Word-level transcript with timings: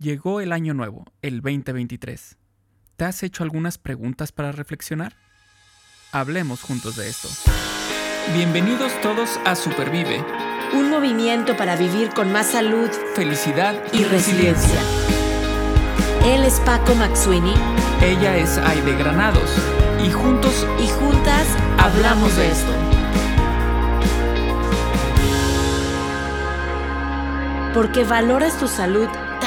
Llegó 0.00 0.40
el 0.40 0.52
año 0.52 0.72
nuevo, 0.72 1.04
el 1.20 1.42
2023. 1.42 2.38
¿Te 2.96 3.04
has 3.04 3.22
hecho 3.22 3.42
algunas 3.42 3.76
preguntas 3.76 4.32
para 4.32 4.50
reflexionar? 4.50 5.14
Hablemos 6.10 6.62
juntos 6.62 6.96
de 6.96 7.06
esto. 7.06 7.28
Bienvenidos 8.32 8.98
todos 9.02 9.38
a 9.44 9.54
Supervive. 9.54 10.24
Un 10.72 10.88
movimiento 10.88 11.54
para 11.54 11.76
vivir 11.76 12.08
con 12.14 12.32
más 12.32 12.46
salud, 12.46 12.88
Felicidad 13.14 13.74
y 13.92 14.04
resiliencia. 14.04 14.80
Él 16.24 16.44
es 16.44 16.60
Paco 16.60 16.94
Maxuini 16.94 17.52
Ella 18.00 18.38
es 18.38 18.56
Aide 18.56 18.96
Granados. 18.96 19.50
Y 20.02 20.10
juntos 20.10 20.66
y 20.82 20.88
juntas 20.88 21.46
hablamos 21.78 22.34
de 22.38 22.50
esto. 22.50 22.72
Porque 27.74 28.02
valoras 28.04 28.58
tu 28.58 28.66
salud 28.66 29.06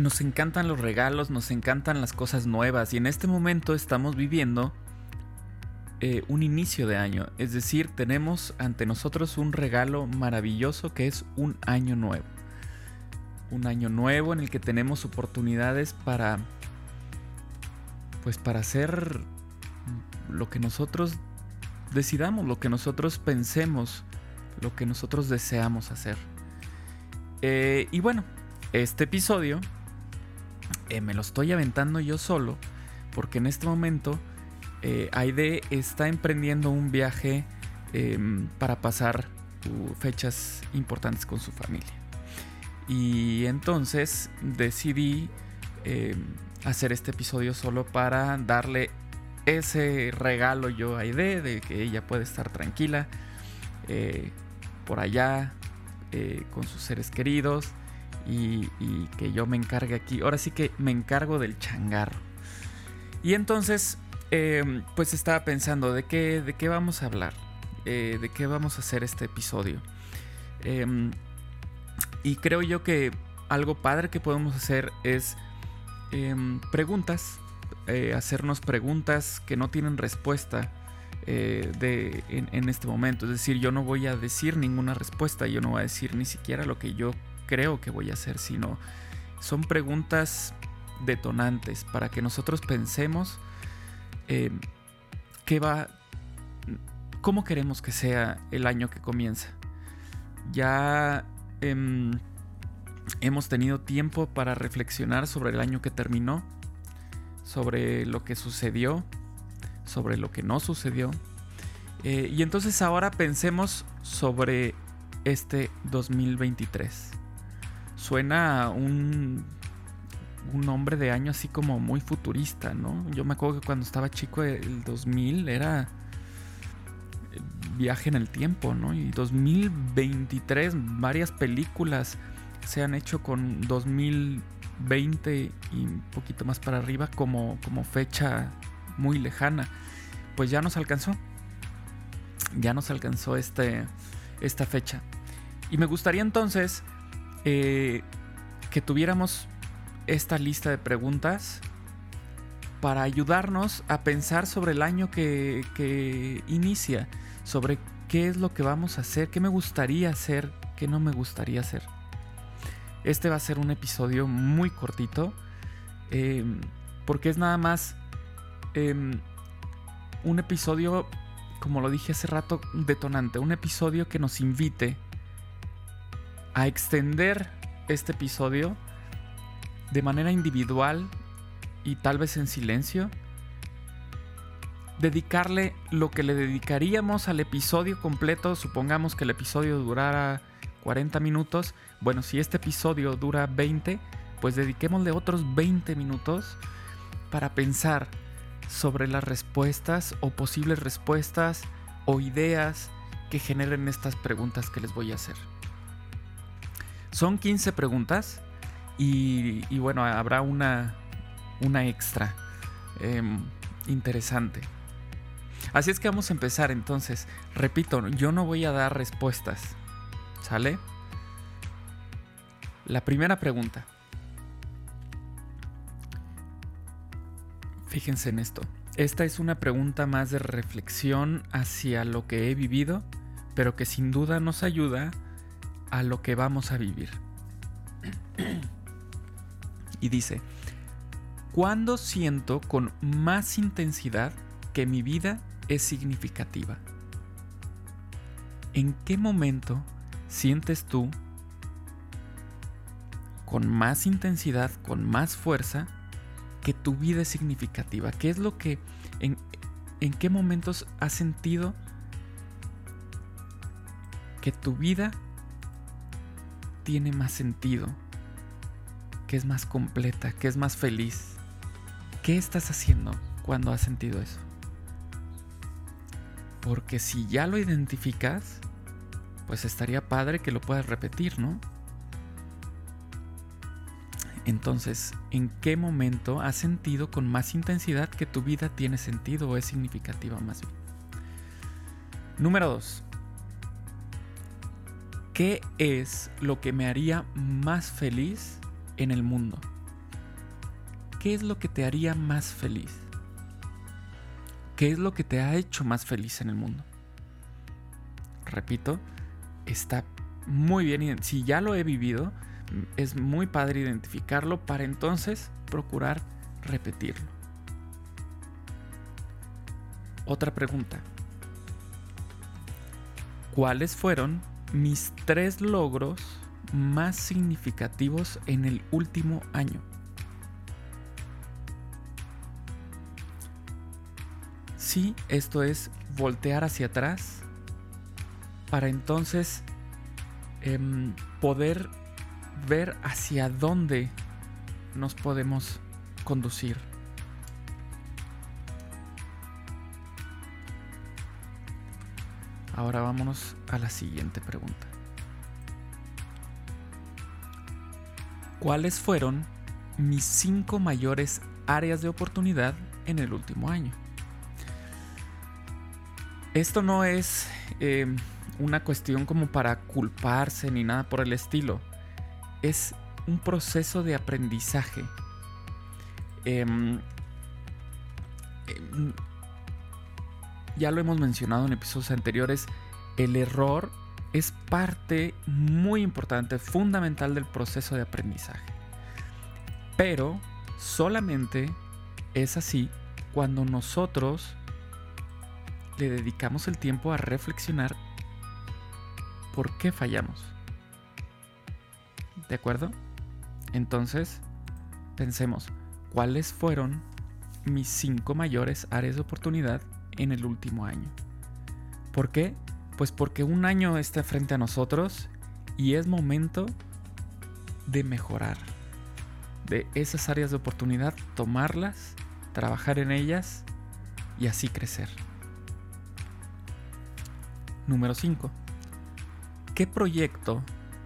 Nos 0.00 0.22
encantan 0.22 0.66
los 0.66 0.80
regalos, 0.80 1.28
nos 1.28 1.50
encantan 1.50 2.00
las 2.00 2.14
cosas 2.14 2.46
nuevas 2.46 2.94
y 2.94 2.96
en 2.96 3.06
este 3.06 3.26
momento 3.26 3.74
estamos 3.74 4.16
viviendo 4.16 4.72
eh, 6.00 6.22
un 6.26 6.42
inicio 6.42 6.86
de 6.86 6.96
año. 6.96 7.26
Es 7.36 7.52
decir, 7.52 7.88
tenemos 7.94 8.54
ante 8.56 8.86
nosotros 8.86 9.36
un 9.36 9.52
regalo 9.52 10.06
maravilloso 10.06 10.94
que 10.94 11.06
es 11.06 11.26
un 11.36 11.58
año 11.66 11.96
nuevo. 11.96 12.24
Un 13.50 13.66
año 13.66 13.90
nuevo 13.90 14.32
en 14.32 14.40
el 14.40 14.48
que 14.48 14.58
tenemos 14.58 15.04
oportunidades 15.04 15.92
para 15.92 16.38
pues 18.22 18.38
para 18.38 18.60
hacer 18.60 19.20
lo 20.30 20.48
que 20.48 20.60
nosotros 20.60 21.16
decidamos, 21.92 22.46
lo 22.46 22.58
que 22.58 22.70
nosotros 22.70 23.18
pensemos, 23.18 24.02
lo 24.62 24.74
que 24.74 24.86
nosotros 24.86 25.28
deseamos 25.28 25.90
hacer. 25.90 26.16
Eh, 27.42 27.86
y 27.90 28.00
bueno, 28.00 28.24
este 28.72 29.04
episodio 29.04 29.60
eh, 30.90 31.00
me 31.00 31.14
lo 31.14 31.22
estoy 31.22 31.52
aventando 31.52 32.00
yo 32.00 32.18
solo 32.18 32.58
porque 33.14 33.38
en 33.38 33.46
este 33.46 33.66
momento 33.66 34.18
eh, 34.82 35.08
Aide 35.12 35.62
está 35.70 36.08
emprendiendo 36.08 36.70
un 36.70 36.90
viaje 36.90 37.44
em, 37.92 38.48
para 38.58 38.80
pasar 38.80 39.28
fechas 39.98 40.62
importantes 40.72 41.26
con 41.26 41.38
su 41.38 41.52
familia. 41.52 41.92
Y 42.88 43.44
entonces 43.46 44.30
decidí 44.40 45.28
em, 45.84 46.24
hacer 46.64 46.92
este 46.92 47.10
episodio 47.10 47.54
solo 47.54 47.84
para 47.84 48.38
darle 48.38 48.90
ese 49.46 50.10
regalo 50.12 50.68
yo 50.68 50.96
a 50.96 51.00
Aide 51.00 51.42
de 51.42 51.60
que 51.60 51.82
ella 51.82 52.06
puede 52.06 52.22
estar 52.22 52.50
tranquila 52.50 53.06
eh, 53.88 54.30
por 54.86 55.00
allá 55.00 55.52
eh, 56.12 56.44
con 56.52 56.64
sus 56.64 56.82
seres 56.82 57.10
queridos 57.10 57.68
y, 58.26 58.68
que 59.18 59.32
yo 59.32 59.46
me 59.46 59.56
encargue 59.56 59.94
aquí. 59.94 60.20
Ahora 60.20 60.38
sí 60.38 60.50
que 60.50 60.70
me 60.78 60.90
encargo 60.90 61.38
del 61.38 61.58
changarro. 61.58 62.18
Y 63.22 63.34
entonces, 63.34 63.98
eh, 64.30 64.82
pues 64.96 65.14
estaba 65.14 65.44
pensando 65.44 65.92
de 65.92 66.04
qué, 66.04 66.40
de 66.40 66.54
qué 66.54 66.68
vamos 66.68 67.02
a 67.02 67.06
hablar, 67.06 67.34
eh, 67.84 68.18
de 68.20 68.28
qué 68.28 68.46
vamos 68.46 68.76
a 68.76 68.80
hacer 68.80 69.04
este 69.04 69.26
episodio. 69.26 69.80
Eh, 70.64 71.10
y 72.22 72.36
creo 72.36 72.62
yo 72.62 72.82
que 72.82 73.12
algo 73.48 73.74
padre 73.74 74.10
que 74.10 74.20
podemos 74.20 74.54
hacer 74.54 74.92
es 75.04 75.36
em, 76.12 76.60
preguntas, 76.70 77.40
eh, 77.86 78.14
hacernos 78.14 78.60
preguntas 78.60 79.40
que 79.46 79.56
no 79.56 79.68
tienen 79.70 79.98
respuesta. 79.98 80.72
eh, 81.26 81.70
de, 81.78 82.24
en, 82.30 82.48
en 82.52 82.68
este 82.70 82.86
momento, 82.86 83.26
es 83.26 83.32
decir, 83.32 83.58
yo 83.60 83.70
no 83.72 83.84
voy 83.84 84.06
a 84.06 84.16
decir 84.16 84.56
ninguna 84.56 84.94
respuesta, 84.94 85.46
yo 85.46 85.60
no 85.60 85.70
voy 85.70 85.80
a 85.80 85.82
decir 85.82 86.14
ni 86.14 86.24
siquiera 86.24 86.64
lo 86.64 86.78
que 86.78 86.94
yo 86.94 87.12
creo 87.50 87.80
que 87.80 87.90
voy 87.90 88.10
a 88.10 88.12
hacer, 88.12 88.38
sino 88.38 88.78
son 89.40 89.62
preguntas 89.62 90.54
detonantes 91.04 91.84
para 91.92 92.08
que 92.08 92.22
nosotros 92.22 92.60
pensemos 92.60 93.40
eh, 94.28 94.52
qué 95.44 95.58
va, 95.58 95.88
cómo 97.20 97.42
queremos 97.42 97.82
que 97.82 97.90
sea 97.90 98.38
el 98.52 98.68
año 98.68 98.88
que 98.88 99.00
comienza. 99.00 99.48
Ya 100.52 101.24
em, 101.60 102.12
hemos 103.20 103.48
tenido 103.48 103.80
tiempo 103.80 104.26
para 104.26 104.54
reflexionar 104.54 105.26
sobre 105.26 105.50
el 105.50 105.58
año 105.58 105.82
que 105.82 105.90
terminó, 105.90 106.44
sobre 107.42 108.06
lo 108.06 108.22
que 108.22 108.36
sucedió, 108.36 109.04
sobre 109.84 110.16
lo 110.16 110.30
que 110.30 110.44
no 110.44 110.60
sucedió. 110.60 111.10
Eh, 112.04 112.30
y 112.32 112.42
entonces 112.42 112.80
ahora 112.80 113.10
pensemos 113.10 113.84
sobre 114.02 114.76
este 115.24 115.68
2023 115.90 117.19
suena 118.00 118.70
un, 118.70 119.44
un 120.54 120.60
nombre 120.62 120.96
de 120.96 121.10
año 121.10 121.30
así 121.32 121.48
como 121.48 121.78
muy 121.78 122.00
futurista, 122.00 122.72
¿no? 122.72 123.08
Yo 123.10 123.24
me 123.24 123.34
acuerdo 123.34 123.60
que 123.60 123.66
cuando 123.66 123.84
estaba 123.84 124.10
chico 124.10 124.42
el 124.42 124.82
2000 124.84 125.48
era 125.48 125.88
viaje 127.76 128.08
en 128.08 128.14
el 128.14 128.30
tiempo, 128.30 128.74
¿no? 128.74 128.94
Y 128.94 129.10
2023, 129.10 130.74
varias 131.00 131.30
películas 131.30 132.16
se 132.66 132.82
han 132.82 132.94
hecho 132.94 133.22
con 133.22 133.60
2020 133.62 135.52
y 135.72 135.76
un 135.76 136.02
poquito 136.12 136.44
más 136.44 136.58
para 136.58 136.78
arriba 136.78 137.08
como, 137.08 137.58
como 137.62 137.84
fecha 137.84 138.50
muy 138.96 139.18
lejana. 139.18 139.68
Pues 140.36 140.50
ya 140.50 140.62
nos 140.62 140.78
alcanzó. 140.78 141.16
Ya 142.58 142.72
nos 142.72 142.90
alcanzó 142.90 143.36
este, 143.36 143.84
esta 144.40 144.64
fecha. 144.64 145.02
Y 145.70 145.76
me 145.78 145.86
gustaría 145.86 146.22
entonces 146.22 146.82
eh, 147.44 148.02
que 148.70 148.80
tuviéramos 148.80 149.48
esta 150.06 150.38
lista 150.38 150.70
de 150.70 150.78
preguntas 150.78 151.60
para 152.80 153.02
ayudarnos 153.02 153.84
a 153.88 154.02
pensar 154.02 154.46
sobre 154.46 154.72
el 154.72 154.82
año 154.82 155.10
que, 155.10 156.42
inicia, 156.48 157.08
sobre 157.44 157.78
qué 158.08 158.28
es 158.28 158.36
lo 158.36 158.52
que 158.54 158.62
vamos 158.62 158.98
a 158.98 159.02
hacer, 159.02 159.28
qué 159.28 159.40
me 159.40 159.48
gustaría 159.48 160.10
hacer, 160.10 160.52
qué 160.76 160.88
no 160.88 160.98
me 160.98 161.12
gustaría 161.12 161.60
hacer. 161.60 161.82
Este 163.04 163.28
va 163.28 163.36
a 163.36 163.40
ser 163.40 163.58
un 163.58 163.70
episodio 163.70 164.26
muy 164.26 164.70
cortito, 164.70 165.32
eh, 166.10 166.44
porque 167.06 167.28
es 167.28 167.38
nada 167.38 167.58
más 167.58 167.96
eh, 168.74 168.94
un 170.24 170.38
episodio, 170.38 171.06
como 171.60 171.80
lo 171.80 171.90
dije 171.90 172.12
hace 172.12 172.26
rato, 172.26 172.60
detonante, 172.72 173.38
un 173.38 173.52
episodio 173.52 174.08
que 174.08 174.18
nos 174.18 174.40
invite 174.40 174.96
a 176.54 176.66
extender 176.66 177.50
este 177.88 178.12
episodio 178.12 178.76
de 179.90 180.02
manera 180.02 180.30
individual 180.30 181.08
y 181.84 181.96
tal 181.96 182.18
vez 182.18 182.36
en 182.36 182.46
silencio. 182.46 183.10
Dedicarle 184.98 185.74
lo 185.90 186.10
que 186.10 186.22
le 186.22 186.34
dedicaríamos 186.34 187.28
al 187.28 187.40
episodio 187.40 188.00
completo. 188.00 188.54
Supongamos 188.54 189.16
que 189.16 189.24
el 189.24 189.30
episodio 189.30 189.78
durara 189.78 190.42
40 190.82 191.20
minutos. 191.20 191.74
Bueno, 192.00 192.22
si 192.22 192.38
este 192.38 192.58
episodio 192.58 193.16
dura 193.16 193.46
20, 193.46 193.98
pues 194.40 194.56
dediquémosle 194.56 195.10
otros 195.10 195.54
20 195.54 195.96
minutos 195.96 196.58
para 197.30 197.54
pensar 197.54 198.08
sobre 198.68 199.08
las 199.08 199.24
respuestas 199.24 200.14
o 200.20 200.30
posibles 200.30 200.78
respuestas 200.78 201.62
o 202.06 202.20
ideas 202.20 202.90
que 203.30 203.38
generen 203.38 203.88
estas 203.88 204.16
preguntas 204.16 204.70
que 204.70 204.80
les 204.80 204.94
voy 204.94 205.12
a 205.12 205.14
hacer. 205.14 205.49
Son 207.20 207.36
15 207.36 207.72
preguntas 207.72 208.40
y, 208.96 209.78
bueno, 209.78 210.02
habrá 210.06 210.40
una, 210.40 210.94
una 211.60 211.84
extra 211.84 212.34
eh, 212.98 213.20
interesante. 213.88 214.62
Así 215.74 215.90
es 215.90 216.00
que 216.00 216.08
vamos 216.08 216.30
a 216.30 216.32
empezar 216.32 216.70
entonces. 216.70 217.28
Repito, 217.54 218.08
yo 218.08 218.32
no 218.32 218.46
voy 218.46 218.64
a 218.64 218.72
dar 218.72 218.96
respuestas. 218.96 219.76
¿Sale? 220.40 220.78
La 222.86 223.04
primera 223.04 223.38
pregunta. 223.38 223.84
Fíjense 227.88 228.30
en 228.30 228.38
esto. 228.38 228.62
Esta 228.96 229.26
es 229.26 229.38
una 229.38 229.60
pregunta 229.60 230.06
más 230.06 230.30
de 230.30 230.38
reflexión 230.38 231.42
hacia 231.52 232.06
lo 232.06 232.26
que 232.26 232.50
he 232.50 232.54
vivido, 232.54 233.02
pero 233.54 233.76
que 233.76 233.84
sin 233.84 234.10
duda 234.10 234.40
nos 234.40 234.62
ayuda 234.62 235.10
a 235.10 235.29
lo 236.02 236.22
que 236.22 236.34
vamos 236.34 236.72
a 236.72 236.78
vivir. 236.78 237.10
y 240.00 240.08
dice, 240.08 240.40
¿cuándo 241.52 241.96
siento 241.96 242.60
con 242.60 242.92
más 243.00 243.58
intensidad 243.58 244.32
que 244.72 244.86
mi 244.86 245.02
vida 245.02 245.40
es 245.68 245.82
significativa. 245.82 246.78
¿En 248.72 248.94
qué 249.04 249.16
momento 249.16 249.82
sientes 250.28 250.84
tú 250.84 251.10
con 253.46 253.68
más 253.68 254.06
intensidad, 254.06 254.70
con 254.82 255.08
más 255.08 255.36
fuerza, 255.36 255.88
que 256.62 256.74
tu 256.74 256.94
vida 256.94 257.22
es 257.22 257.28
significativa? 257.28 258.10
¿Qué 258.10 258.30
es 258.30 258.38
lo 258.38 258.58
que, 258.58 258.78
en, 259.20 259.36
en 260.00 260.12
qué 260.12 260.28
momentos 260.28 260.86
has 260.98 261.12
sentido 261.12 261.74
que 264.40 264.52
tu 264.52 264.76
vida 264.76 265.10
tiene 266.82 267.12
más 267.12 267.32
sentido, 267.32 267.88
que 269.26 269.36
es 269.36 269.44
más 269.44 269.66
completa, 269.66 270.32
que 270.32 270.48
es 270.48 270.56
más 270.56 270.76
feliz? 270.76 271.36
¿Qué 272.22 272.36
estás 272.36 272.70
haciendo 272.70 273.12
cuando 273.42 273.72
has 273.72 273.80
sentido 273.80 274.20
eso? 274.20 274.40
Porque 276.60 276.98
si 276.98 277.26
ya 277.26 277.46
lo 277.46 277.58
identificas, 277.58 278.60
pues 279.46 279.64
estaría 279.64 280.08
padre 280.08 280.40
que 280.40 280.52
lo 280.52 280.60
puedas 280.60 280.86
repetir, 280.86 281.38
¿no? 281.38 281.58
Entonces, 284.44 285.12
¿en 285.30 285.48
qué 285.60 285.76
momento 285.76 286.40
has 286.40 286.56
sentido 286.56 287.10
con 287.10 287.26
más 287.26 287.54
intensidad 287.54 288.08
que 288.08 288.26
tu 288.26 288.42
vida 288.42 288.68
tiene 288.68 288.98
sentido 288.98 289.48
o 289.48 289.56
es 289.56 289.64
significativa 289.64 290.40
más 290.40 290.60
bien? 290.60 290.72
Número 292.38 292.68
2. 292.68 293.04
¿Qué 295.32 295.60
es 295.78 296.30
lo 296.40 296.60
que 296.60 296.72
me 296.72 296.86
haría 296.86 297.24
más 297.34 297.90
feliz 297.90 298.58
en 298.96 299.10
el 299.10 299.22
mundo? 299.22 299.58
¿Qué 301.20 301.34
es 301.34 301.42
lo 301.42 301.58
que 301.58 301.68
te 301.68 301.84
haría 301.84 302.14
más 302.14 302.46
feliz? 302.52 302.90
¿Qué 304.76 304.90
es 304.90 304.98
lo 304.98 305.12
que 305.12 305.24
te 305.24 305.40
ha 305.40 305.54
hecho 305.54 305.84
más 305.84 306.04
feliz 306.04 306.40
en 306.40 306.48
el 306.48 306.56
mundo? 306.56 306.84
Repito, 308.46 308.98
está 309.66 310.04
muy 310.46 310.84
bien. 310.96 311.22
Si 311.22 311.44
ya 311.44 311.60
lo 311.60 311.74
he 311.74 311.84
vivido, 311.84 312.32
es 312.96 313.14
muy 313.14 313.46
padre 313.46 313.80
identificarlo 313.80 314.64
para 314.64 314.84
entonces 314.84 315.50
procurar 315.66 316.20
repetirlo. 316.62 317.28
Otra 320.26 320.54
pregunta. 320.54 321.00
¿Cuáles 323.54 323.96
fueron 323.96 324.40
mis 324.72 325.12
tres 325.24 325.60
logros 325.60 326.20
más 326.72 327.16
significativos 327.16 328.38
en 328.46 328.64
el 328.64 328.82
último 328.90 329.40
año? 329.52 329.80
Sí, 334.76 335.14
esto 335.28 335.62
es 335.62 335.90
voltear 336.16 336.64
hacia 336.64 336.86
atrás 336.86 337.42
para 338.70 338.88
entonces 338.88 339.62
em, 340.62 341.14
poder 341.40 341.88
ver 342.68 342.96
hacia 343.02 343.48
dónde 343.48 344.10
nos 344.94 345.14
podemos 345.14 345.80
conducir. 346.24 346.89
Ahora 352.80 353.02
vámonos 353.02 353.56
a 353.70 353.78
la 353.78 353.90
siguiente 353.90 354.40
pregunta. 354.40 354.86
¿Cuáles 358.58 358.98
fueron 358.98 359.44
mis 359.98 360.24
cinco 360.24 360.78
mayores 360.78 361.42
áreas 361.66 362.00
de 362.00 362.08
oportunidad 362.08 362.72
en 363.04 363.18
el 363.18 363.34
último 363.34 363.68
año? 363.68 363.92
Esto 366.54 366.80
no 366.80 367.04
es 367.04 367.50
em, 367.80 368.16
una 368.58 368.82
cuestión 368.82 369.26
como 369.26 369.48
para 369.48 369.80
culparse 369.80 370.70
ni 370.70 370.82
nada 370.82 371.06
por 371.06 371.20
el 371.20 371.34
estilo. 371.34 371.82
Es 372.62 372.94
un 373.26 373.40
proceso 373.40 374.02
de 374.02 374.14
aprendizaje. 374.14 375.04
Em, 376.46 376.98
em, 378.68 379.12
ya 380.80 380.90
lo 380.90 381.00
hemos 381.02 381.20
mencionado 381.20 381.66
en 381.66 381.74
episodios 381.74 382.10
anteriores, 382.10 382.64
el 383.18 383.36
error 383.36 383.90
es 384.32 384.52
parte 384.70 385.34
muy 385.46 386.00
importante, 386.00 386.58
fundamental 386.58 387.34
del 387.34 387.44
proceso 387.44 387.96
de 387.96 388.02
aprendizaje. 388.02 388.64
Pero 389.98 390.40
solamente 390.78 391.70
es 392.32 392.56
así 392.56 392.88
cuando 393.34 393.66
nosotros 393.66 394.56
le 395.98 396.08
dedicamos 396.08 396.66
el 396.66 396.78
tiempo 396.78 397.12
a 397.12 397.18
reflexionar 397.18 397.94
por 399.54 399.76
qué 399.76 399.92
fallamos. 399.92 400.42
¿De 402.48 402.54
acuerdo? 402.54 402.90
Entonces, 403.74 404.40
pensemos, 405.14 405.68
¿cuáles 406.14 406.54
fueron 406.54 407.02
mis 407.66 407.88
cinco 407.88 408.34
mayores 408.34 408.86
áreas 408.90 409.16
de 409.16 409.20
oportunidad 409.20 409.82
en 410.20 410.32
el 410.32 410.44
último 410.44 410.84
año? 410.84 411.08
¿Por 412.12 412.30
qué? 412.30 412.54
Pues 412.96 413.10
porque 413.10 413.42
un 413.42 413.64
año 413.64 413.96
está 413.98 414.22
frente 414.22 414.54
a 414.54 414.58
nosotros 414.58 415.28
y 415.76 415.94
es 415.94 416.06
momento 416.06 416.66
de 417.86 418.04
mejorar. 418.04 418.58
De 419.66 419.86
esas 419.94 420.28
áreas 420.28 420.50
de 420.50 420.56
oportunidad, 420.56 421.14
tomarlas, 421.34 422.14
trabajar 422.52 422.98
en 422.98 423.10
ellas 423.10 423.64
y 424.38 424.46
así 424.46 424.68
crecer. 424.68 425.08
Número 427.86 428.14
5. 428.14 428.50
¿Qué 429.74 429.86
proyecto 429.86 430.62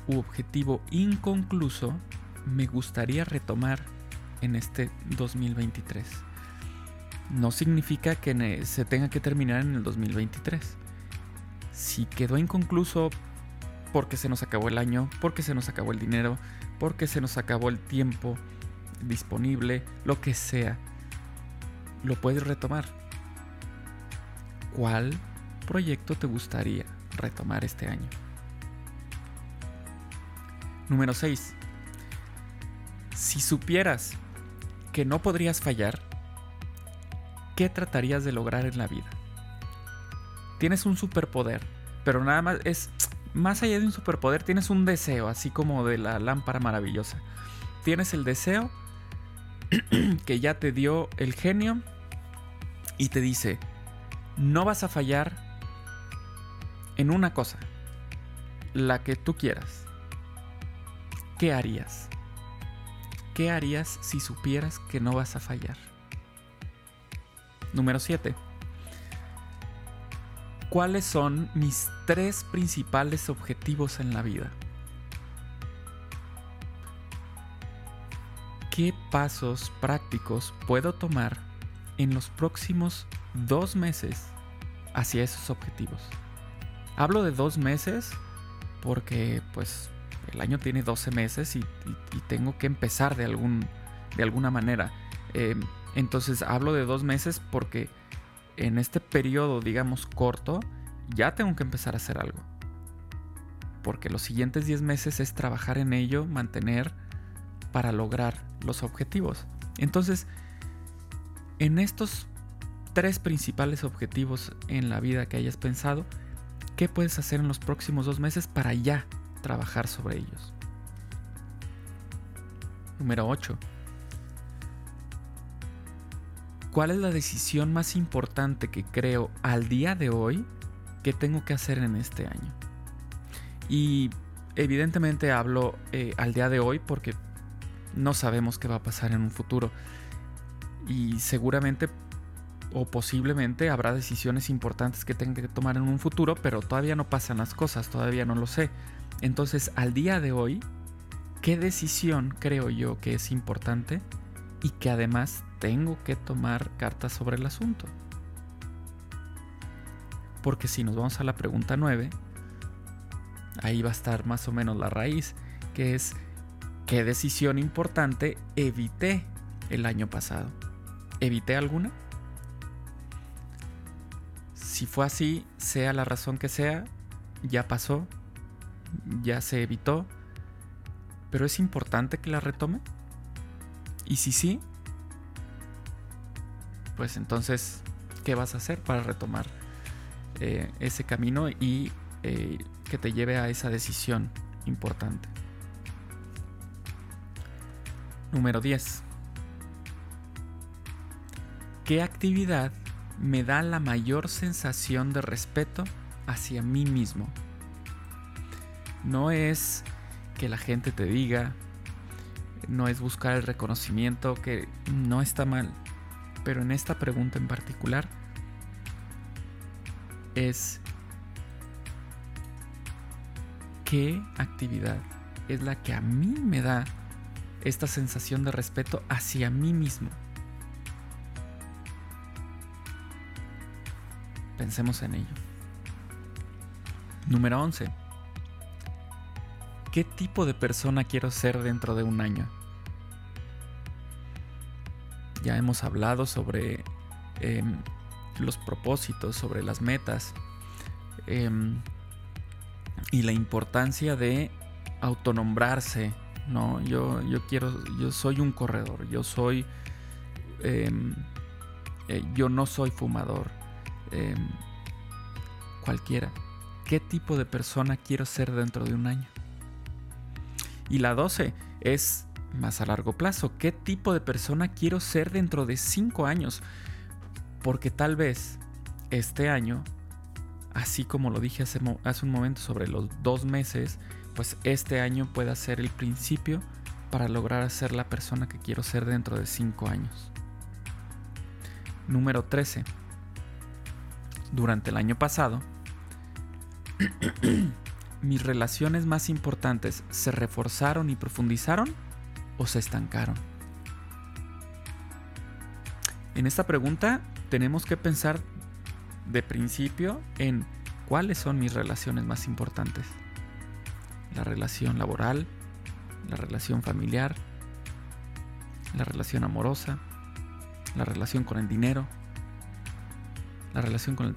u 0.08 0.18
objetivo 0.18 0.80
inconcluso 0.90 1.94
me 2.46 2.66
gustaría 2.66 3.24
retomar 3.24 3.80
en 4.40 4.56
este 4.56 4.90
2023? 5.16 6.04
No 7.30 7.50
significa 7.50 8.14
que 8.14 8.64
se 8.64 8.84
tenga 8.84 9.08
que 9.08 9.20
terminar 9.20 9.62
en 9.62 9.74
el 9.74 9.82
2023. 9.82 10.76
Si 11.72 12.06
quedó 12.06 12.38
inconcluso 12.38 13.10
porque 13.92 14.16
se 14.16 14.28
nos 14.28 14.42
acabó 14.42 14.68
el 14.68 14.78
año, 14.78 15.08
porque 15.20 15.42
se 15.42 15.54
nos 15.54 15.68
acabó 15.68 15.92
el 15.92 15.98
dinero, 15.98 16.38
porque 16.78 17.06
se 17.06 17.20
nos 17.20 17.38
acabó 17.38 17.68
el 17.68 17.78
tiempo 17.78 18.36
disponible, 19.02 19.84
lo 20.04 20.20
que 20.20 20.34
sea, 20.34 20.78
lo 22.02 22.20
puedes 22.20 22.46
retomar. 22.46 22.84
¿Cuál 24.74 25.12
proyecto 25.66 26.16
te 26.16 26.26
gustaría 26.26 26.84
retomar 27.16 27.64
este 27.64 27.86
año? 27.86 28.08
Número 30.88 31.14
6. 31.14 31.54
Si 33.14 33.40
supieras 33.40 34.14
que 34.92 35.04
no 35.04 35.20
podrías 35.22 35.60
fallar, 35.60 36.02
¿qué 37.56 37.68
tratarías 37.68 38.24
de 38.24 38.32
lograr 38.32 38.66
en 38.66 38.78
la 38.78 38.86
vida? 38.86 39.08
Tienes 40.58 40.86
un 40.86 40.96
superpoder, 40.96 41.60
pero 42.04 42.24
nada 42.24 42.42
más 42.42 42.58
es 42.64 42.90
más 43.32 43.62
allá 43.62 43.78
de 43.78 43.86
un 43.86 43.92
superpoder, 43.92 44.42
tienes 44.42 44.70
un 44.70 44.84
deseo, 44.84 45.28
así 45.28 45.50
como 45.50 45.84
de 45.84 45.98
la 45.98 46.18
lámpara 46.18 46.60
maravillosa. 46.60 47.18
Tienes 47.84 48.14
el 48.14 48.24
deseo 48.24 48.70
que 50.26 50.40
ya 50.40 50.58
te 50.58 50.72
dio 50.72 51.08
el 51.16 51.34
genio 51.34 51.80
y 52.98 53.08
te 53.08 53.20
dice, 53.20 53.58
no 54.36 54.64
vas 54.64 54.84
a 54.84 54.88
fallar 54.88 55.32
en 56.96 57.10
una 57.10 57.34
cosa, 57.34 57.58
la 58.72 59.02
que 59.02 59.16
tú 59.16 59.34
quieras. 59.34 59.84
¿qué 61.38 61.52
harías? 61.52 62.08
¿Qué 63.34 63.50
harías 63.50 63.98
si 64.00 64.20
supieras 64.20 64.78
que 64.78 65.00
no 65.00 65.12
vas 65.12 65.36
a 65.36 65.40
fallar? 65.40 65.76
Número 67.74 68.00
7. 68.00 68.34
¿Cuáles 70.70 71.04
son 71.04 71.50
mis 71.54 71.90
tres 72.06 72.44
principales 72.50 73.28
objetivos 73.28 74.00
en 74.00 74.14
la 74.14 74.22
vida? 74.22 74.50
¿Qué 78.70 78.92
pasos 79.10 79.70
prácticos 79.80 80.52
puedo 80.66 80.94
tomar 80.94 81.38
en 81.96 82.12
los 82.12 82.28
próximos 82.30 83.06
dos 83.34 83.76
meses 83.76 84.28
hacia 84.94 85.22
esos 85.22 85.50
objetivos? 85.50 86.02
Hablo 86.96 87.22
de 87.22 87.30
dos 87.30 87.58
meses 87.58 88.10
porque 88.80 89.42
pues 89.52 89.90
el 90.32 90.40
año 90.40 90.58
tiene 90.58 90.82
12 90.82 91.10
meses 91.10 91.56
y, 91.56 91.64
tengo 92.28 92.56
que 92.58 92.66
empezar 92.66 93.16
de, 93.16 93.24
algún, 93.24 93.66
de 94.16 94.22
alguna 94.22 94.50
manera. 94.50 94.92
Em, 95.34 95.60
entonces 95.94 96.42
hablo 96.42 96.72
de 96.72 96.84
dos 96.84 97.04
meses 97.04 97.40
porque 97.50 97.88
en 98.56 98.78
este 98.78 99.00
periodo, 99.00 99.60
digamos, 99.60 100.06
corto, 100.06 100.60
ya 101.14 101.34
tengo 101.34 101.54
que 101.56 101.62
empezar 101.62 101.94
a 101.94 101.98
hacer 101.98 102.18
algo. 102.18 102.38
Porque 103.82 104.10
los 104.10 104.22
siguientes 104.22 104.66
10 104.66 104.82
meses 104.82 105.20
es 105.20 105.34
trabajar 105.34 105.78
en 105.78 105.92
ello, 105.92 106.24
mantener 106.24 106.92
para 107.72 107.92
lograr 107.92 108.42
los 108.64 108.82
objetivos. 108.82 109.46
Entonces, 109.78 110.26
en 111.58 111.78
estos 111.78 112.26
tres 112.92 113.18
principales 113.18 113.84
objetivos 113.84 114.52
en 114.68 114.88
la 114.88 115.00
vida 115.00 115.26
que 115.26 115.36
hayas 115.36 115.56
pensado, 115.56 116.06
¿qué 116.76 116.88
puedes 116.88 117.18
hacer 117.18 117.40
en 117.40 117.48
los 117.48 117.58
próximos 117.58 118.06
dos 118.06 118.20
meses 118.20 118.46
para 118.46 118.72
ya 118.72 119.06
trabajar 119.42 119.86
sobre 119.88 120.18
ellos? 120.18 120.52
Número 122.98 123.28
8. 123.28 123.58
¿Cuál 126.74 126.90
es 126.90 126.96
la 126.96 127.12
decisión 127.12 127.72
más 127.72 127.94
importante 127.94 128.66
que 128.66 128.82
creo 128.82 129.30
al 129.44 129.68
día 129.68 129.94
de 129.94 130.10
hoy 130.10 130.44
que 131.04 131.12
tengo 131.12 131.44
que 131.44 131.54
hacer 131.54 131.78
en 131.78 131.94
este 131.94 132.26
año? 132.26 132.52
Y 133.68 134.10
evidentemente 134.56 135.30
hablo 135.30 135.76
eh, 135.92 136.14
al 136.16 136.34
día 136.34 136.48
de 136.48 136.58
hoy 136.58 136.80
porque 136.80 137.14
no 137.94 138.12
sabemos 138.12 138.58
qué 138.58 138.66
va 138.66 138.74
a 138.74 138.82
pasar 138.82 139.12
en 139.12 139.20
un 139.20 139.30
futuro. 139.30 139.70
Y 140.88 141.20
seguramente 141.20 141.88
o 142.72 142.86
posiblemente 142.86 143.70
habrá 143.70 143.94
decisiones 143.94 144.50
importantes 144.50 145.04
que 145.04 145.14
tenga 145.14 145.42
que 145.42 145.46
tomar 145.46 145.76
en 145.76 145.84
un 145.84 146.00
futuro, 146.00 146.34
pero 146.34 146.60
todavía 146.60 146.96
no 146.96 147.08
pasan 147.08 147.38
las 147.38 147.54
cosas, 147.54 147.88
todavía 147.88 148.24
no 148.24 148.34
lo 148.34 148.48
sé. 148.48 148.68
Entonces, 149.20 149.70
al 149.76 149.94
día 149.94 150.18
de 150.18 150.32
hoy, 150.32 150.58
¿qué 151.40 151.56
decisión 151.56 152.34
creo 152.40 152.68
yo 152.68 152.98
que 152.98 153.14
es 153.14 153.30
importante 153.30 154.00
y 154.64 154.70
que 154.70 154.88
además 154.90 155.44
tengo 155.60 156.02
que 156.04 156.16
tomar 156.16 156.70
cartas 156.78 157.12
sobre 157.12 157.36
el 157.36 157.44
asunto? 157.44 157.86
Porque 160.42 160.68
si 160.68 160.82
nos 160.82 160.96
vamos 160.96 161.20
a 161.20 161.24
la 161.24 161.36
pregunta 161.36 161.76
9, 161.76 162.08
ahí 163.62 163.82
va 163.82 163.90
a 163.90 163.92
estar 163.92 164.26
más 164.26 164.48
o 164.48 164.52
menos 164.52 164.76
la 164.76 164.88
raíz, 164.88 165.34
que 165.74 165.94
es 165.94 166.14
¿qué 166.86 167.04
decisión 167.04 167.58
importante 167.58 168.38
evité 168.56 169.24
el 169.68 169.84
año 169.84 170.08
pasado? 170.08 170.50
¿Evité 171.20 171.56
alguna? 171.56 171.90
Si 174.54 174.86
fue 174.86 175.04
así, 175.04 175.46
sea 175.58 175.92
la 175.92 176.04
razón 176.04 176.38
que 176.38 176.48
sea, 176.48 176.84
ya 177.42 177.68
pasó, 177.68 178.06
ya 179.22 179.42
se 179.42 179.62
evitó, 179.62 180.06
pero 181.30 181.44
es 181.44 181.58
importante 181.58 182.16
que 182.16 182.30
la 182.30 182.40
retome. 182.40 182.80
Y 184.06 184.16
si 184.16 184.32
sí, 184.32 184.60
pues 186.96 187.16
entonces, 187.16 187.80
¿qué 188.24 188.34
vas 188.34 188.54
a 188.54 188.58
hacer 188.58 188.80
para 188.80 189.02
retomar 189.02 189.46
eh, 190.40 190.70
ese 190.80 191.04
camino 191.04 191.48
y 191.48 191.90
eh, 192.22 192.58
que 192.88 192.98
te 192.98 193.12
lleve 193.12 193.38
a 193.38 193.48
esa 193.48 193.70
decisión 193.70 194.30
importante? 194.66 195.28
Número 198.32 198.60
10. 198.60 199.02
¿Qué 201.84 202.02
actividad 202.02 202.72
me 203.20 203.44
da 203.44 203.62
la 203.62 203.78
mayor 203.78 204.28
sensación 204.28 205.12
de 205.12 205.20
respeto 205.20 205.84
hacia 206.26 206.62
mí 206.62 206.84
mismo? 206.84 207.28
No 209.04 209.30
es 209.30 209.84
que 210.38 210.48
la 210.48 210.56
gente 210.56 210.92
te 210.92 211.04
diga, 211.04 211.52
no 212.68 212.88
es 212.88 213.00
buscar 213.00 213.34
el 213.34 213.42
reconocimiento, 213.42 214.34
que 214.34 214.68
no 214.92 215.22
está 215.22 215.44
mal, 215.44 215.72
pero 216.44 216.62
en 216.62 216.70
esta 216.70 216.98
pregunta 216.98 217.38
en 217.38 217.48
particular 217.48 218.08
es 220.34 220.80
¿qué 223.84 224.20
actividad 224.36 224.98
es 225.48 225.62
la 225.62 225.76
que 225.82 225.94
a 225.94 226.00
mí 226.00 226.34
me 226.40 226.60
da 226.62 226.84
esta 227.62 227.86
sensación 227.86 228.44
de 228.44 228.52
respeto 228.52 229.02
hacia 229.08 229.50
mí 229.50 229.72
mismo? 229.72 230.10
Pensemos 234.58 235.02
en 235.02 235.14
ello. 235.14 235.34
Número 237.26 237.60
11. 237.62 238.03
¿Qué 239.94 240.02
tipo 240.02 240.44
de 240.44 240.54
persona 240.54 241.04
quiero 241.04 241.30
ser 241.30 241.62
dentro 241.62 241.94
de 241.94 242.02
un 242.02 242.20
año? 242.20 242.48
Ya 245.44 245.56
hemos 245.56 245.84
hablado 245.84 246.26
sobre 246.26 246.82
em, 247.38 247.76
los 248.40 248.58
propósitos, 248.58 249.36
sobre 249.36 249.62
las 249.62 249.80
metas 249.80 250.34
em, 251.28 251.80
y 253.12 253.22
la 253.22 253.30
importancia 253.30 254.16
de 254.16 254.50
autonombrarse. 255.00 256.12
No, 256.48 256.80
yo, 256.80 257.22
yo 257.22 257.46
quiero, 257.46 257.72
yo 258.00 258.10
soy 258.10 258.40
un 258.40 258.50
corredor, 258.50 259.08
yo 259.10 259.22
soy, 259.22 259.64
em, 260.64 261.14
eh, 262.08 262.24
yo 262.34 262.48
no 262.48 262.66
soy 262.66 262.90
fumador, 262.90 263.48
cualquiera. 265.84 266.32
¿Qué 266.84 266.98
tipo 266.98 267.36
de 267.36 267.46
persona 267.46 267.96
quiero 267.96 268.26
ser 268.26 268.50
dentro 268.50 268.84
de 268.84 268.92
un 268.94 269.06
año? 269.06 269.33
Y 270.88 270.98
la 270.98 271.14
12 271.14 271.54
es 271.80 272.26
más 272.54 272.80
a 272.80 272.86
largo 272.86 273.12
plazo. 273.12 273.52
¿Qué 273.58 273.72
tipo 273.72 274.12
de 274.12 274.20
persona 274.20 274.68
quiero 274.68 275.00
ser 275.00 275.30
dentro 275.30 275.66
de 275.66 275.76
5 275.76 276.26
años? 276.26 276.62
Porque 277.62 277.90
tal 277.90 278.16
vez 278.16 278.58
este 279.10 279.48
año, 279.48 279.82
así 280.72 281.04
como 281.04 281.30
lo 281.30 281.40
dije 281.40 281.62
hace, 281.62 281.78
un 281.78 282.30
momento 282.30 282.60
sobre 282.60 282.88
los 282.88 283.08
dos 283.22 283.44
meses, 283.44 283.98
pues 284.34 284.56
este 284.64 285.00
año 285.00 285.28
pueda 285.32 285.54
ser 285.54 285.80
el 285.80 285.88
principio 285.88 286.60
para 287.10 287.28
lograr 287.28 287.70
ser 287.70 287.92
la 287.92 288.08
persona 288.08 288.48
que 288.48 288.58
quiero 288.58 288.82
ser 288.82 289.04
dentro 289.04 289.38
de 289.38 289.46
5 289.46 289.88
años. 289.88 290.30
Número 292.08 292.44
13. 292.44 292.84
Durante 294.52 294.90
el 294.90 294.96
año 294.96 295.18
pasado, 295.18 295.60
mis 298.24 298.42
relaciones 298.42 299.06
más 299.06 299.28
importantes 299.28 300.02
se 300.10 300.30
reforzaron 300.30 301.10
y 301.10 301.16
profundizaron 301.16 301.94
o 302.58 302.66
se 302.66 302.78
estancaron? 302.78 303.36
En 306.34 306.46
esta 306.46 306.66
pregunta 306.66 307.20
tenemos 307.48 307.84
que 307.84 307.96
pensar 307.96 308.40
de 309.30 309.42
principio 309.42 310.20
en 310.38 310.66
cuáles 311.06 311.38
son 311.38 311.58
mis 311.58 311.74
relaciones 311.74 312.24
más 312.24 312.46
importantes. 312.46 313.06
La 314.34 314.42
relación 314.42 314.98
laboral, 314.98 315.46
la 316.28 316.36
relación 316.36 316.82
familiar, 316.82 317.34
la 318.96 319.04
relación 319.04 319.44
amorosa, 319.44 319.98
la 320.96 321.04
relación 321.04 321.44
con 321.44 321.58
el 321.58 321.68
dinero, 321.68 322.06
la 323.72 323.80
relación 323.80 324.16
con 324.16 324.34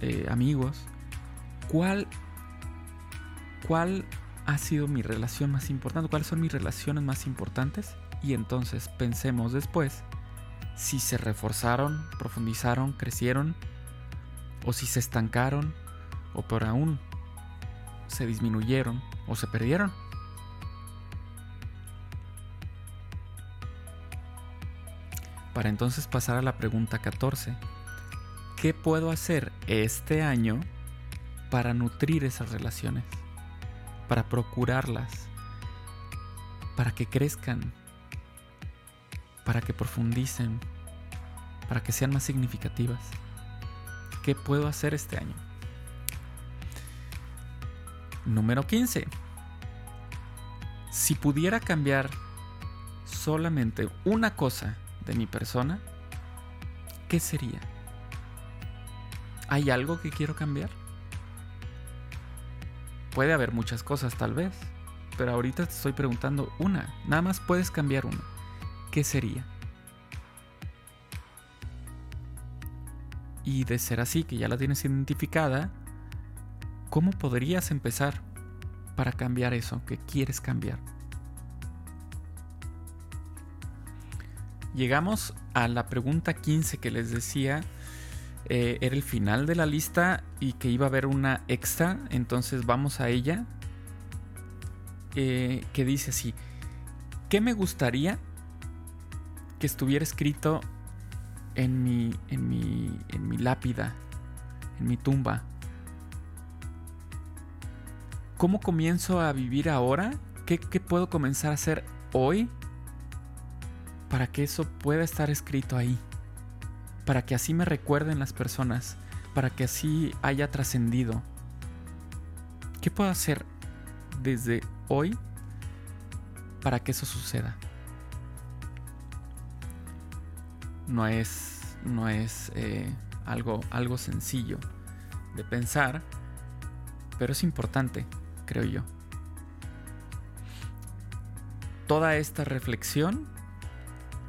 eh, 0.00 0.26
amigos. 0.30 0.78
¿Cuál 1.68 2.06
cuál 3.66 4.04
ha 4.46 4.58
sido 4.58 4.88
mi 4.88 5.02
relación 5.02 5.50
más 5.50 5.70
importante, 5.70 6.08
cuáles 6.08 6.28
son 6.28 6.40
mis 6.40 6.52
relaciones 6.52 7.02
más 7.04 7.26
importantes 7.26 7.96
y 8.22 8.34
entonces 8.34 8.88
pensemos 8.98 9.52
después 9.52 10.02
si 10.76 10.98
se 10.98 11.18
reforzaron, 11.18 12.06
profundizaron, 12.18 12.92
crecieron 12.92 13.54
o 14.64 14.72
si 14.72 14.86
se 14.86 14.98
estancaron 14.98 15.74
o 16.34 16.42
por 16.42 16.64
aún 16.64 16.98
se 18.06 18.26
disminuyeron 18.26 19.02
o 19.26 19.36
se 19.36 19.46
perdieron. 19.46 19.92
Para 25.54 25.68
entonces 25.68 26.06
pasar 26.06 26.36
a 26.36 26.42
la 26.42 26.56
pregunta 26.56 27.00
14. 27.00 27.56
¿Qué 28.56 28.72
puedo 28.74 29.10
hacer 29.10 29.52
este 29.66 30.22
año 30.22 30.60
para 31.50 31.74
nutrir 31.74 32.24
esas 32.24 32.50
relaciones? 32.52 33.04
Para 34.10 34.28
procurarlas, 34.28 35.28
para 36.74 36.90
que 36.90 37.06
crezcan, 37.06 37.72
para 39.44 39.60
que 39.60 39.72
profundicen, 39.72 40.58
para 41.68 41.80
que 41.80 41.92
sean 41.92 42.12
más 42.12 42.24
significativas. 42.24 43.00
¿Qué 44.24 44.34
puedo 44.34 44.66
hacer 44.66 44.94
este 44.94 45.16
año? 45.16 45.36
Número 48.26 48.66
15. 48.66 49.06
Si 50.90 51.14
pudiera 51.14 51.60
cambiar 51.60 52.10
solamente 53.04 53.88
una 54.04 54.34
cosa 54.34 54.76
de 55.06 55.14
mi 55.14 55.26
persona, 55.26 55.78
¿qué 57.08 57.20
sería? 57.20 57.60
¿Hay 59.48 59.70
algo 59.70 60.00
que 60.00 60.10
quiero 60.10 60.34
cambiar? 60.34 60.79
Puede 63.14 63.32
haber 63.32 63.52
muchas 63.52 63.82
cosas 63.82 64.14
tal 64.16 64.34
vez, 64.34 64.52
pero 65.16 65.32
ahorita 65.32 65.66
te 65.66 65.72
estoy 65.72 65.92
preguntando 65.92 66.52
una. 66.58 66.94
Nada 67.06 67.22
más 67.22 67.40
puedes 67.40 67.70
cambiar 67.70 68.06
una. 68.06 68.20
¿Qué 68.90 69.04
sería? 69.04 69.44
Y 73.44 73.64
de 73.64 73.78
ser 73.78 74.00
así, 74.00 74.24
que 74.24 74.36
ya 74.36 74.48
la 74.48 74.56
tienes 74.56 74.84
identificada, 74.84 75.70
¿cómo 76.88 77.10
podrías 77.10 77.70
empezar 77.70 78.20
para 78.96 79.12
cambiar 79.12 79.54
eso 79.54 79.84
que 79.86 79.98
quieres 79.98 80.40
cambiar? 80.40 80.78
llegamos 84.74 85.34
a 85.54 85.68
la 85.68 85.86
pregunta 85.88 86.34
15 86.34 86.78
que 86.78 86.90
les 86.90 87.10
decía. 87.10 87.60
Eh, 88.46 88.78
era 88.80 88.96
el 88.96 89.02
final 89.02 89.46
de 89.46 89.54
la 89.54 89.66
lista 89.66 90.24
y 90.40 90.54
que 90.54 90.68
iba 90.68 90.86
a 90.86 90.88
haber 90.88 91.06
una 91.06 91.42
extra. 91.48 91.98
Entonces 92.10 92.66
vamos 92.66 93.00
a 93.00 93.08
ella. 93.08 93.46
Eh, 95.14 95.64
que 95.72 95.84
dice 95.84 96.10
así. 96.10 96.34
¿Qué 97.28 97.40
me 97.40 97.52
gustaría 97.52 98.18
que 99.58 99.66
estuviera 99.66 100.02
escrito 100.02 100.60
en 101.54 101.84
mi, 101.84 102.14
en 102.28 102.48
mi, 102.48 102.98
en 103.08 103.28
mi 103.28 103.36
lápida, 103.36 103.94
en 104.78 104.88
mi 104.88 104.96
tumba? 104.96 105.42
¿Cómo 108.36 108.58
comienzo 108.60 109.20
a 109.20 109.32
vivir 109.32 109.68
ahora? 109.68 110.12
¿Qué, 110.46 110.58
¿Qué, 110.58 110.80
puedo 110.80 111.10
comenzar 111.10 111.50
a 111.50 111.54
hacer 111.54 111.84
hoy 112.12 112.48
para 114.08 114.26
que 114.26 114.42
eso 114.42 114.64
pueda 114.64 115.04
estar 115.04 115.30
escrito 115.30 115.76
ahí? 115.76 115.98
Para 117.04 117.22
que 117.22 117.34
así 117.34 117.54
me 117.54 117.64
recuerden 117.64 118.18
las 118.18 118.32
personas, 118.32 118.96
para 119.34 119.50
que 119.50 119.64
así 119.64 120.14
haya 120.22 120.50
trascendido. 120.50 121.22
¿Qué 122.80 122.90
puedo 122.90 123.10
hacer 123.10 123.44
desde 124.22 124.62
hoy 124.88 125.18
para 126.62 126.80
que 126.80 126.92
eso 126.92 127.06
suceda? 127.06 127.56
No 130.86 131.06
es, 131.06 131.60
no 131.84 132.08
es 132.08 132.50
eh, 132.54 132.92
algo, 133.26 133.60
algo 133.70 133.98
sencillo 133.98 134.58
de 135.36 135.44
pensar, 135.44 136.02
pero 137.18 137.32
es 137.32 137.42
importante 137.42 138.06
creo 138.50 138.64
yo. 138.64 138.82
Toda 141.86 142.16
esta 142.16 142.42
reflexión, 142.42 143.28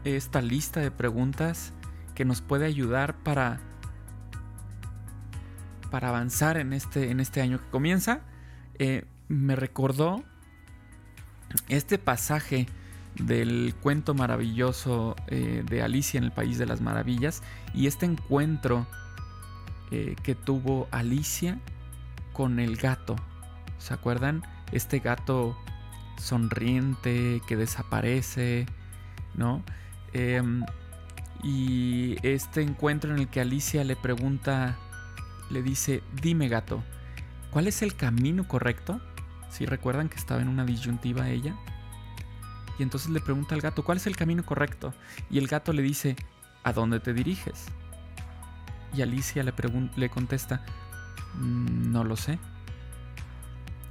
esta 0.04 0.42
lista 0.42 0.80
de 0.80 0.92
preguntas 0.92 1.74
que 2.22 2.26
nos 2.26 2.42
puede 2.42 2.68
ayudar 2.68 3.16
para, 3.24 3.60
para 5.90 6.10
avanzar 6.10 6.58
en 6.58 6.72
este, 6.72 7.10
en 7.10 7.20
este 7.20 7.42
año 7.42 7.58
que 7.58 7.68
comienza, 7.72 8.22
eh, 8.78 9.06
me 9.28 9.56
recordó 9.56 10.24
este 11.68 11.98
pasaje 11.98 12.68
del 13.16 13.74
cuento 13.82 14.14
maravilloso 14.14 15.16
eh, 15.30 15.64
de 15.68 15.82
Alicia 15.82 16.20
en 16.20 16.26
el 16.26 16.32
País 16.32 16.60
de 16.60 16.68
las 16.68 16.80
Maravillas 16.80 17.42
y 17.74 17.88
este 17.88 18.06
encuentro 18.06 18.86
eh, 19.90 20.16
que 20.22 20.36
tuvo 20.36 20.88
Alicia 20.92 21.58
con 22.34 22.60
el 22.60 22.78
gato 22.78 23.16
¿Se 23.80 23.96
acuerdan? 23.96 24.44
Este 24.72 25.00
gato 25.00 25.58
sonriente 26.20 27.42
que 27.48 27.58
desaparece, 27.58 28.68
¿no? 29.34 29.64
Em, 30.14 30.64
y 31.44 32.18
este 32.22 32.62
encuentro 32.62 33.14
en 33.14 33.20
el 33.20 33.28
que 33.28 33.42
Alicia 33.42 33.84
le 33.84 33.96
pregunta, 33.96 34.78
le 35.50 35.64
dice, 35.64 36.04
dime 36.22 36.48
gato, 36.50 36.84
¿cuál 37.52 37.68
es 37.68 37.82
el 37.82 37.96
camino 37.96 38.48
correcto? 38.48 39.02
Si 39.50 39.66
recuerdan 39.66 40.08
que 40.08 40.18
estaba 40.18 40.42
en 40.42 40.48
una 40.48 40.66
disyuntiva 40.66 41.30
ella. 41.30 41.56
Y 42.78 42.84
entonces 42.84 43.10
le 43.10 43.20
pregunta 43.20 43.56
al 43.56 43.62
gato, 43.62 43.84
¿cuál 43.84 43.98
es 43.98 44.08
el 44.08 44.16
camino 44.16 44.46
correcto? 44.46 44.94
Y 45.30 45.40
el 45.40 45.48
gato 45.48 45.74
le 45.74 45.82
dice, 45.82 46.16
¿a 46.64 46.74
dónde 46.74 47.00
te 47.00 47.14
diriges? 47.14 47.66
Y 48.94 49.02
Alicia 49.02 49.44
le, 49.44 49.54
le 49.96 50.10
contesta, 50.10 50.64
mm, 51.36 51.92
no 51.92 52.04
lo 52.04 52.16
sé. 52.18 52.40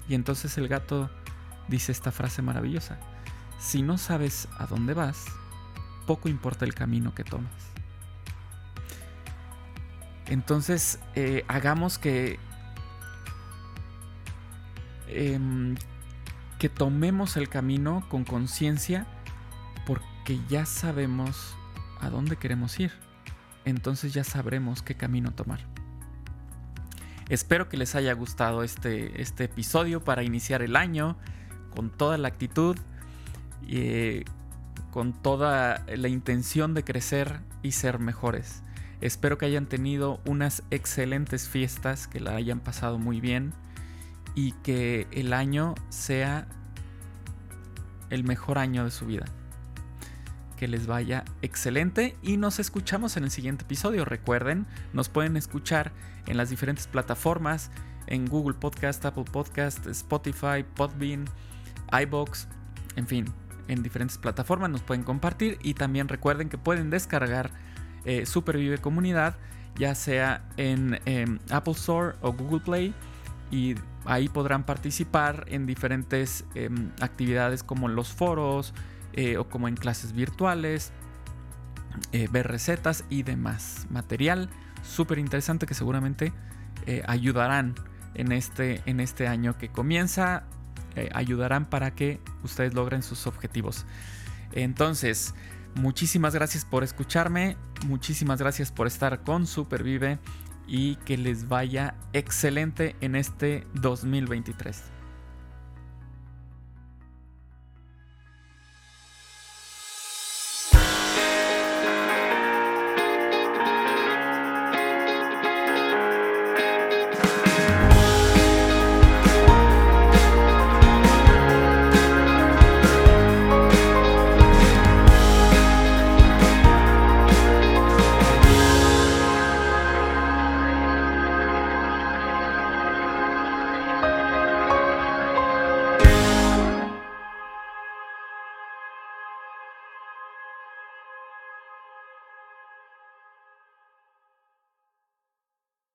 Y 0.09 0.15
entonces 0.15 0.57
el 0.57 0.69
gato 0.69 1.11
dice 1.69 1.93
esta 1.93 2.13
frase 2.13 2.43
maravillosa. 2.43 2.99
Si 3.59 3.83
no 3.83 3.99
sabes 3.99 4.49
a 4.59 4.67
dónde 4.67 4.95
vas, 4.95 5.27
poco 6.07 6.29
importa 6.29 6.65
el 6.65 6.75
camino 6.75 7.15
que 7.15 7.25
tomas. 7.25 7.53
Entonces, 10.27 11.01
eh, 11.17 11.45
hagamos 11.49 11.99
que, 11.99 12.39
em, 15.09 15.75
que 16.59 16.69
tomemos 16.69 17.37
el 17.37 17.49
camino 17.49 18.07
con 18.09 18.25
conciencia 18.25 19.07
porque 19.87 20.39
ya 20.49 20.67
sabemos 20.67 21.57
a 22.01 22.11
dónde 22.11 22.37
queremos 22.37 22.79
ir. 22.79 22.93
Entonces 23.65 24.13
ya 24.15 24.25
sabremos 24.25 24.83
qué 24.83 24.95
camino 24.95 25.33
tomar. 25.33 25.61
Espero 27.29 27.69
que 27.69 27.77
les 27.77 27.95
haya 27.95 28.13
gustado 28.13 28.63
este, 28.63 29.21
este 29.23 29.45
episodio 29.45 30.03
para 30.03 30.23
iniciar 30.23 30.63
el 30.63 30.77
año 30.77 31.17
con 31.75 31.91
toda 31.91 32.19
la 32.19 32.29
actitud, 32.29 32.77
eh, 33.69 34.25
con 34.91 35.13
toda 35.13 35.85
la 35.87 36.09
intención 36.09 36.75
de 36.75 36.85
crecer 36.85 37.41
y 37.63 37.73
ser 37.73 37.99
mejores. 37.99 38.63
Espero 39.01 39.39
que 39.39 39.47
hayan 39.47 39.67
tenido 39.67 40.21
unas 40.27 40.63
excelentes 40.71 41.49
fiestas, 41.49 42.07
que 42.07 42.21
la 42.21 42.35
hayan 42.35 42.61
pasado 42.61 42.99
muy 42.99 43.21
bien 43.21 43.55
y 44.35 44.53
que 44.53 45.07
el 45.13 45.33
año 45.33 45.75
sea 45.89 46.47
el 48.11 48.25
mejor 48.25 48.59
año 48.59 48.85
de 48.85 48.91
su 48.91 49.07
vida 49.07 49.25
que 50.61 50.69
les 50.69 50.87
vaya 50.87 51.25
excelente 51.41 52.19
y 52.21 52.37
nos 52.37 52.59
escuchamos 52.59 53.17
en 53.17 53.25
el 53.25 53.31
siguiente 53.31 53.65
episodio. 53.65 54.05
Recuerden, 54.05 54.67
nos 54.93 55.09
pueden 55.09 55.39
escuchar 55.39 55.91
en 56.27 56.37
las 56.37 56.51
diferentes 56.51 56.87
plataformas, 56.87 57.71
en 58.07 58.27
Google 58.27 58.59
Podcast, 58.59 59.03
Apple 59.07 59.25
Podcast, 59.25 59.87
Spotify, 59.87 60.63
Podbean, 60.77 61.25
iBox, 61.91 62.47
en 62.97 63.07
fin, 63.07 63.25
en 63.71 63.83
diferentes 63.83 64.19
plataformas 64.19 64.69
nos 64.69 64.83
pueden 64.83 65.05
compartir 65.05 65.59
y 65.63 65.75
también 65.75 66.09
recuerden 66.09 66.49
que 66.49 66.59
pueden 66.59 66.91
descargar 66.91 67.51
eh, 68.05 68.27
Supervive 68.27 68.79
Comunidad 68.79 69.37
ya 69.77 69.95
sea 69.95 70.43
en 70.57 71.01
Apple 71.51 71.73
Store 71.75 72.17
o 72.21 72.33
Google 72.33 72.61
Play 72.61 72.93
y 73.53 73.77
ahí 74.05 74.29
podrán 74.29 74.65
participar 74.65 75.45
en 75.49 75.65
diferentes 75.65 76.45
em, 76.55 76.91
actividades 77.01 77.63
como 77.63 77.89
los 77.89 78.13
foros, 78.13 78.75
eh, 79.13 79.39
o 79.39 79.49
como 79.49 79.69
en 79.69 79.77
clases 79.77 80.13
virtuales, 80.13 80.93
eh, 82.13 82.29
ver 82.31 82.49
recetas 82.49 83.05
y 83.09 83.23
demás. 83.23 83.87
Material 83.91 84.51
súper 84.83 85.19
interesante 85.19 85.67
que 85.67 85.75
seguramente 85.75 86.33
ayudarán 87.07 87.77
en 88.15 88.33
este, 88.33 88.83
en 88.87 88.99
este 88.99 89.29
año 89.29 89.57
que 89.57 89.69
comienza, 89.69 90.45
ayudarán 91.13 91.69
para 91.69 91.95
que 91.95 92.21
ustedes 92.43 92.75
logren 92.75 93.03
sus 93.03 93.27
objetivos. 93.27 93.87
Entonces, 94.53 95.35
muchísimas 95.75 96.35
gracias 96.35 96.65
por 96.65 96.85
escucharme, 96.85 97.57
muchísimas 97.87 98.41
gracias 98.41 98.73
por 98.73 98.87
estar 98.87 99.23
con 99.23 99.47
Supervive 99.47 100.19
y 100.67 100.97
que 100.97 101.17
les 101.17 101.49
vaya 101.49 101.95
excelente 102.13 102.97
en 103.01 103.17
este 103.17 103.67
2023. 103.75 105.00